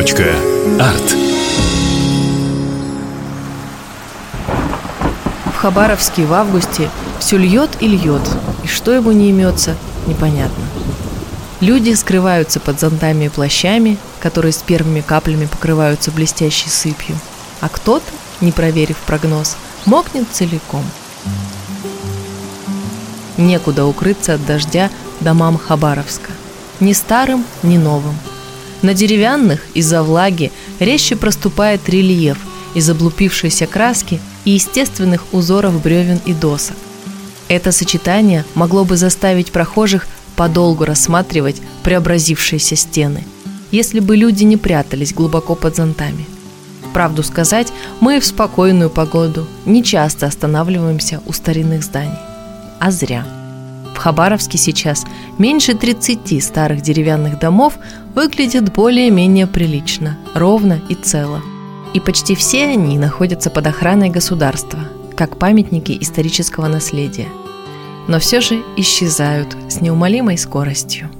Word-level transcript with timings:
Арт. 0.00 1.14
В 5.44 5.56
Хабаровске 5.58 6.24
в 6.24 6.32
августе 6.32 6.88
все 7.18 7.36
льет 7.36 7.68
и 7.80 7.86
льет, 7.86 8.22
и 8.64 8.66
что 8.66 8.92
ему 8.92 9.12
не 9.12 9.28
имется, 9.28 9.76
непонятно. 10.06 10.64
Люди 11.60 11.92
скрываются 11.92 12.60
под 12.60 12.80
зонтами 12.80 13.26
и 13.26 13.28
плащами, 13.28 13.98
которые 14.20 14.52
с 14.52 14.62
первыми 14.62 15.02
каплями 15.02 15.44
покрываются 15.44 16.10
блестящей 16.10 16.70
сыпью, 16.70 17.18
а 17.60 17.68
кто-то, 17.68 18.06
не 18.40 18.52
проверив 18.52 18.96
прогноз, 19.06 19.58
мокнет 19.84 20.26
целиком. 20.32 20.84
Некуда 23.36 23.84
укрыться 23.84 24.32
от 24.32 24.46
дождя 24.46 24.88
домам 25.20 25.58
Хабаровска. 25.58 26.30
Ни 26.80 26.94
старым, 26.94 27.44
ни 27.62 27.76
новым– 27.76 28.14
на 28.82 28.94
деревянных 28.94 29.60
из-за 29.74 30.02
влаги 30.02 30.52
резче 30.78 31.16
проступает 31.16 31.88
рельеф 31.88 32.38
из 32.74 32.88
облупившейся 32.88 33.66
краски 33.66 34.20
и 34.44 34.52
естественных 34.52 35.24
узоров 35.32 35.82
бревен 35.82 36.20
и 36.24 36.32
досок. 36.32 36.76
Это 37.48 37.72
сочетание 37.72 38.44
могло 38.54 38.84
бы 38.84 38.96
заставить 38.96 39.50
прохожих 39.50 40.06
подолгу 40.36 40.84
рассматривать 40.84 41.60
преобразившиеся 41.82 42.76
стены, 42.76 43.24
если 43.70 44.00
бы 44.00 44.16
люди 44.16 44.44
не 44.44 44.56
прятались 44.56 45.12
глубоко 45.12 45.54
под 45.54 45.76
зонтами. 45.76 46.26
Правду 46.94 47.22
сказать, 47.22 47.72
мы 48.00 48.20
в 48.20 48.24
спокойную 48.24 48.90
погоду 48.90 49.46
не 49.64 49.84
часто 49.84 50.26
останавливаемся 50.26 51.20
у 51.26 51.32
старинных 51.32 51.84
зданий. 51.84 52.18
А 52.78 52.90
зря. 52.90 53.39
Хабаровске 53.98 54.56
сейчас 54.56 55.04
меньше 55.38 55.74
30 55.74 56.42
старых 56.42 56.80
деревянных 56.80 57.38
домов 57.38 57.74
выглядят 58.14 58.72
более-менее 58.72 59.46
прилично, 59.46 60.16
ровно 60.34 60.80
и 60.88 60.94
цело. 60.94 61.42
И 61.92 62.00
почти 62.00 62.34
все 62.34 62.64
они 62.64 62.96
находятся 62.98 63.50
под 63.50 63.66
охраной 63.66 64.08
государства, 64.08 64.80
как 65.16 65.38
памятники 65.38 65.96
исторического 66.00 66.66
наследия. 66.66 67.28
Но 68.08 68.18
все 68.20 68.40
же 68.40 68.62
исчезают 68.78 69.54
с 69.68 69.82
неумолимой 69.82 70.38
скоростью. 70.38 71.10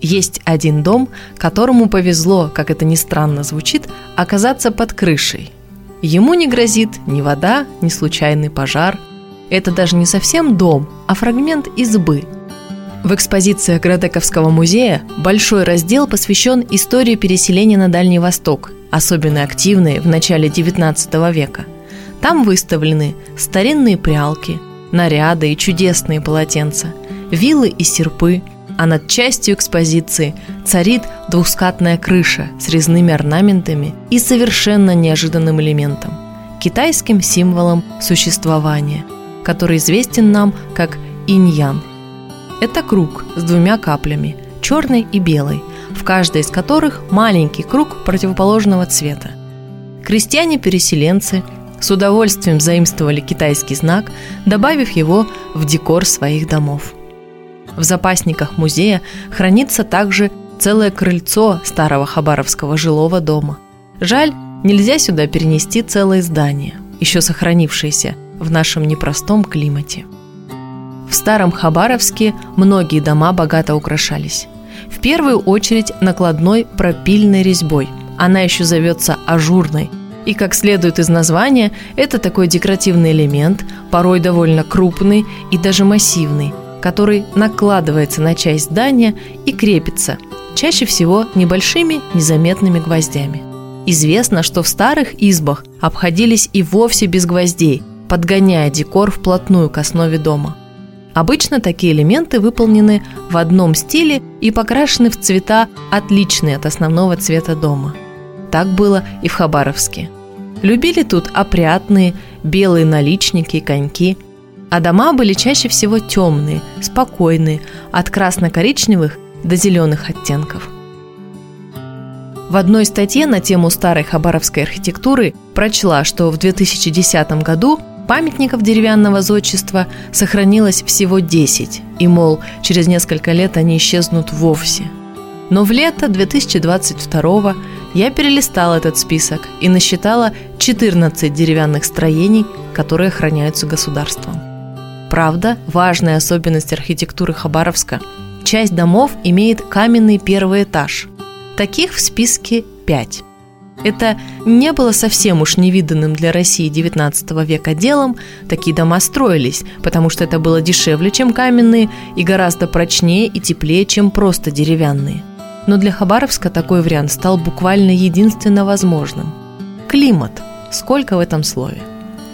Есть 0.00 0.40
один 0.46 0.82
дом, 0.82 1.10
которому 1.36 1.90
повезло, 1.90 2.50
как 2.54 2.70
это 2.70 2.86
ни 2.86 2.94
странно 2.94 3.42
звучит, 3.42 3.86
оказаться 4.16 4.70
под 4.70 4.94
крышей. 4.94 5.52
Ему 6.00 6.32
не 6.32 6.46
грозит 6.46 6.88
ни 7.06 7.20
вода, 7.20 7.66
ни 7.82 7.90
случайный 7.90 8.48
пожар– 8.48 8.98
это 9.50 9.72
даже 9.72 9.96
не 9.96 10.06
совсем 10.06 10.56
дом, 10.56 10.88
а 11.06 11.14
фрагмент 11.14 11.68
избы. 11.76 12.24
В 13.02 13.14
экспозициях 13.14 13.82
Градековского 13.82 14.50
музея 14.50 15.02
большой 15.18 15.64
раздел 15.64 16.06
посвящен 16.06 16.64
истории 16.70 17.16
переселения 17.16 17.78
на 17.78 17.88
Дальний 17.88 18.18
Восток, 18.18 18.72
особенно 18.90 19.42
активной 19.42 20.00
в 20.00 20.06
начале 20.06 20.48
XIX 20.48 21.32
века. 21.32 21.64
Там 22.20 22.44
выставлены 22.44 23.14
старинные 23.38 23.96
прялки, 23.96 24.60
наряды 24.92 25.52
и 25.52 25.56
чудесные 25.56 26.20
полотенца, 26.20 26.88
вилы 27.30 27.68
и 27.68 27.84
серпы, 27.84 28.42
а 28.76 28.86
над 28.86 29.08
частью 29.08 29.54
экспозиции 29.54 30.34
царит 30.64 31.02
двускатная 31.28 31.98
крыша 31.98 32.48
с 32.60 32.68
резными 32.68 33.12
орнаментами 33.12 33.94
и 34.10 34.18
совершенно 34.18 34.94
неожиданным 34.94 35.60
элементом– 35.60 36.12
китайским 36.60 37.22
символом 37.22 37.82
существования– 38.00 39.04
который 39.44 39.78
известен 39.78 40.32
нам 40.32 40.54
как 40.74 40.98
иньян. 41.26 41.82
Это 42.60 42.82
круг 42.82 43.24
с 43.36 43.42
двумя 43.42 43.78
каплями, 43.78 44.36
черной 44.60 45.06
и 45.10 45.18
белой, 45.18 45.62
в 45.90 46.04
каждой 46.04 46.42
из 46.42 46.48
которых 46.48 47.02
маленький 47.10 47.62
круг 47.62 48.04
противоположного 48.04 48.86
цвета. 48.86 49.30
Крестьяне-переселенцы 50.04 51.42
с 51.80 51.90
удовольствием 51.90 52.60
заимствовали 52.60 53.20
китайский 53.20 53.74
знак, 53.74 54.12
добавив 54.44 54.90
его 54.90 55.26
в 55.54 55.64
декор 55.64 56.04
своих 56.04 56.48
домов. 56.48 56.94
В 57.76 57.82
запасниках 57.82 58.58
музея 58.58 59.00
хранится 59.30 59.84
также 59.84 60.30
целое 60.58 60.90
крыльцо 60.90 61.60
старого 61.64 62.04
хабаровского 62.04 62.76
жилого 62.76 63.20
дома. 63.20 63.58
Жаль, 64.00 64.32
нельзя 64.64 64.98
сюда 64.98 65.26
перенести 65.26 65.80
целое 65.80 66.20
здание, 66.20 66.74
еще 67.00 67.22
сохранившееся– 67.22 68.14
в 68.40 68.50
нашем 68.50 68.84
непростом 68.84 69.44
климате. 69.44 70.06
В 71.08 71.14
старом 71.14 71.50
Хабаровске 71.52 72.34
многие 72.56 73.00
дома 73.00 73.32
богато 73.32 73.74
украшались. 73.74 74.48
В 74.90 75.00
первую 75.00 75.38
очередь 75.38 75.92
накладной 76.00 76.64
пропильной 76.64 77.42
резьбой. 77.42 77.88
Она 78.16 78.40
еще 78.40 78.64
зовется 78.64 79.18
ажурной. 79.26 79.90
И 80.26 80.34
как 80.34 80.54
следует 80.54 80.98
из 80.98 81.08
названия, 81.08 81.72
это 81.96 82.18
такой 82.18 82.46
декоративный 82.46 83.12
элемент, 83.12 83.64
порой 83.90 84.20
довольно 84.20 84.62
крупный 84.62 85.24
и 85.50 85.58
даже 85.58 85.84
массивный, 85.84 86.52
который 86.80 87.24
накладывается 87.34 88.20
на 88.20 88.34
часть 88.34 88.66
здания 88.66 89.14
и 89.46 89.52
крепится, 89.52 90.18
чаще 90.54 90.84
всего 90.84 91.26
небольшими 91.34 92.00
незаметными 92.14 92.78
гвоздями. 92.78 93.42
Известно, 93.86 94.42
что 94.42 94.62
в 94.62 94.68
старых 94.68 95.20
избах 95.22 95.64
обходились 95.80 96.50
и 96.52 96.62
вовсе 96.62 97.06
без 97.06 97.24
гвоздей, 97.24 97.82
подгоняя 98.10 98.68
декор 98.70 99.12
вплотную 99.12 99.70
к 99.70 99.78
основе 99.78 100.18
дома. 100.18 100.56
Обычно 101.14 101.60
такие 101.60 101.92
элементы 101.92 102.40
выполнены 102.40 103.04
в 103.30 103.36
одном 103.36 103.76
стиле 103.76 104.20
и 104.40 104.50
покрашены 104.50 105.10
в 105.10 105.18
цвета, 105.18 105.68
отличные 105.92 106.56
от 106.56 106.66
основного 106.66 107.16
цвета 107.16 107.54
дома. 107.54 107.94
Так 108.50 108.66
было 108.66 109.04
и 109.22 109.28
в 109.28 109.34
Хабаровске. 109.34 110.10
Любили 110.62 111.04
тут 111.04 111.30
опрятные, 111.32 112.14
белые 112.42 112.84
наличники 112.84 113.56
и 113.56 113.60
коньки, 113.60 114.18
а 114.70 114.80
дома 114.80 115.12
были 115.12 115.32
чаще 115.32 115.68
всего 115.68 116.00
темные, 116.00 116.62
спокойные, 116.80 117.60
от 117.92 118.10
красно-коричневых 118.10 119.18
до 119.44 119.54
зеленых 119.54 120.10
оттенков. 120.10 120.68
В 122.48 122.56
одной 122.56 122.84
статье 122.86 123.26
на 123.26 123.38
тему 123.38 123.70
старой 123.70 124.02
хабаровской 124.02 124.64
архитектуры 124.64 125.32
прочла, 125.54 126.02
что 126.02 126.30
в 126.30 126.38
2010 126.38 127.30
году 127.44 127.78
Памятников 128.10 128.62
деревянного 128.62 129.22
зодчества 129.22 129.86
сохранилось 130.10 130.82
всего 130.82 131.20
10, 131.20 131.80
и, 132.00 132.08
мол, 132.08 132.40
через 132.60 132.88
несколько 132.88 133.30
лет 133.30 133.56
они 133.56 133.76
исчезнут 133.76 134.32
вовсе. 134.32 134.82
Но 135.48 135.62
в 135.62 135.70
лето 135.70 136.08
2022 136.08 137.54
я 137.94 138.10
перелистала 138.10 138.74
этот 138.74 138.98
список 138.98 139.42
и 139.60 139.68
насчитала 139.68 140.32
14 140.58 141.32
деревянных 141.32 141.84
строений, 141.84 142.44
которые 142.74 143.10
охраняются 143.10 143.68
государством. 143.68 144.40
Правда, 145.08 145.56
важная 145.68 146.16
особенность 146.16 146.72
архитектуры 146.72 147.32
Хабаровска– 147.32 148.00
часть 148.44 148.74
домов 148.74 149.12
имеет 149.22 149.62
каменный 149.62 150.18
первый 150.18 150.64
этаж. 150.64 151.06
Таких 151.56 151.94
в 151.94 152.00
списке 152.00 152.64
5. 152.86 153.22
Это 153.82 154.18
не 154.44 154.72
было 154.72 154.92
совсем 154.92 155.40
уж 155.40 155.56
невиданным 155.56 156.14
для 156.14 156.32
России 156.32 156.70
XIX 156.70 157.44
века 157.44 157.74
делом. 157.74 158.16
Такие 158.48 158.76
дома 158.76 159.00
строились, 159.00 159.62
потому 159.82 160.10
что 160.10 160.24
это 160.24 160.38
было 160.38 160.60
дешевле, 160.60 161.10
чем 161.10 161.32
каменные, 161.32 161.88
и 162.16 162.22
гораздо 162.22 162.66
прочнее 162.66 163.26
и 163.26 163.40
теплее, 163.40 163.86
чем 163.86 164.10
просто 164.10 164.50
деревянные. 164.50 165.22
Но 165.66 165.76
для 165.76 165.92
Хабаровска 165.92 166.50
такой 166.50 166.82
вариант 166.82 167.12
стал 167.12 167.38
буквально 167.38 167.90
единственно 167.90 168.64
возможным. 168.64 169.32
Климат. 169.88 170.42
Сколько 170.72 171.16
в 171.16 171.20
этом 171.20 171.42
слове? 171.42 171.82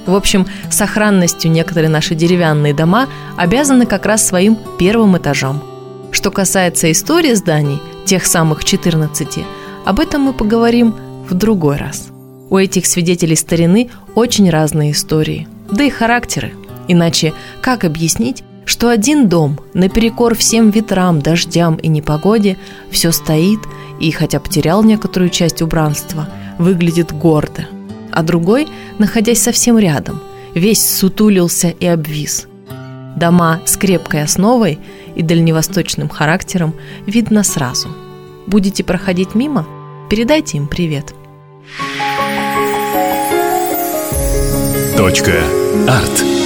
В 0.06 0.14
общем, 0.14 0.46
сохранностью 0.70 1.50
некоторые 1.50 1.88
наши 1.88 2.14
деревянные 2.14 2.74
дома 2.74 3.08
обязаны 3.36 3.86
как 3.86 4.06
раз 4.06 4.26
своим 4.26 4.56
первым 4.78 5.16
этажам. 5.16 5.62
Что 6.12 6.30
касается 6.30 6.90
истории 6.92 7.34
зданий, 7.34 7.80
тех 8.04 8.24
самых 8.24 8.64
14, 8.64 9.44
об 9.84 10.00
этом 10.00 10.22
мы 10.22 10.32
поговорим 10.32 10.94
в 11.28 11.34
другой 11.34 11.76
раз. 11.76 12.08
У 12.48 12.56
этих 12.56 12.86
свидетелей 12.86 13.36
старины 13.36 13.90
очень 14.14 14.48
разные 14.50 14.92
истории, 14.92 15.48
да 15.70 15.84
и 15.84 15.90
характеры. 15.90 16.52
Иначе 16.88 17.32
как 17.60 17.84
объяснить, 17.84 18.44
что 18.64 18.88
один 18.88 19.28
дом, 19.28 19.58
наперекор 19.74 20.34
всем 20.34 20.70
ветрам, 20.70 21.20
дождям 21.20 21.76
и 21.76 21.88
непогоде, 21.88 22.56
все 22.90 23.12
стоит 23.12 23.60
и, 24.00 24.10
хотя 24.10 24.40
потерял 24.40 24.82
некоторую 24.82 25.30
часть 25.30 25.62
убранства, 25.62 26.28
выглядит 26.58 27.12
гордо, 27.12 27.66
а 28.12 28.22
другой, 28.22 28.68
находясь 28.98 29.42
совсем 29.42 29.78
рядом, 29.78 30.20
весь 30.54 30.84
сутулился 30.84 31.68
и 31.68 31.86
обвис. 31.86 32.46
Дома 33.16 33.60
с 33.64 33.76
крепкой 33.76 34.22
основой 34.22 34.78
и 35.14 35.22
дальневосточным 35.22 36.08
характером 36.08 36.74
видно 37.06 37.42
сразу. 37.42 37.88
Будете 38.46 38.84
проходить 38.84 39.34
мимо– 39.34 39.66
Передайте 40.08 40.58
им 40.58 40.68
привет. 40.68 41.14
Точка. 44.96 45.32
Арт. 45.88 46.45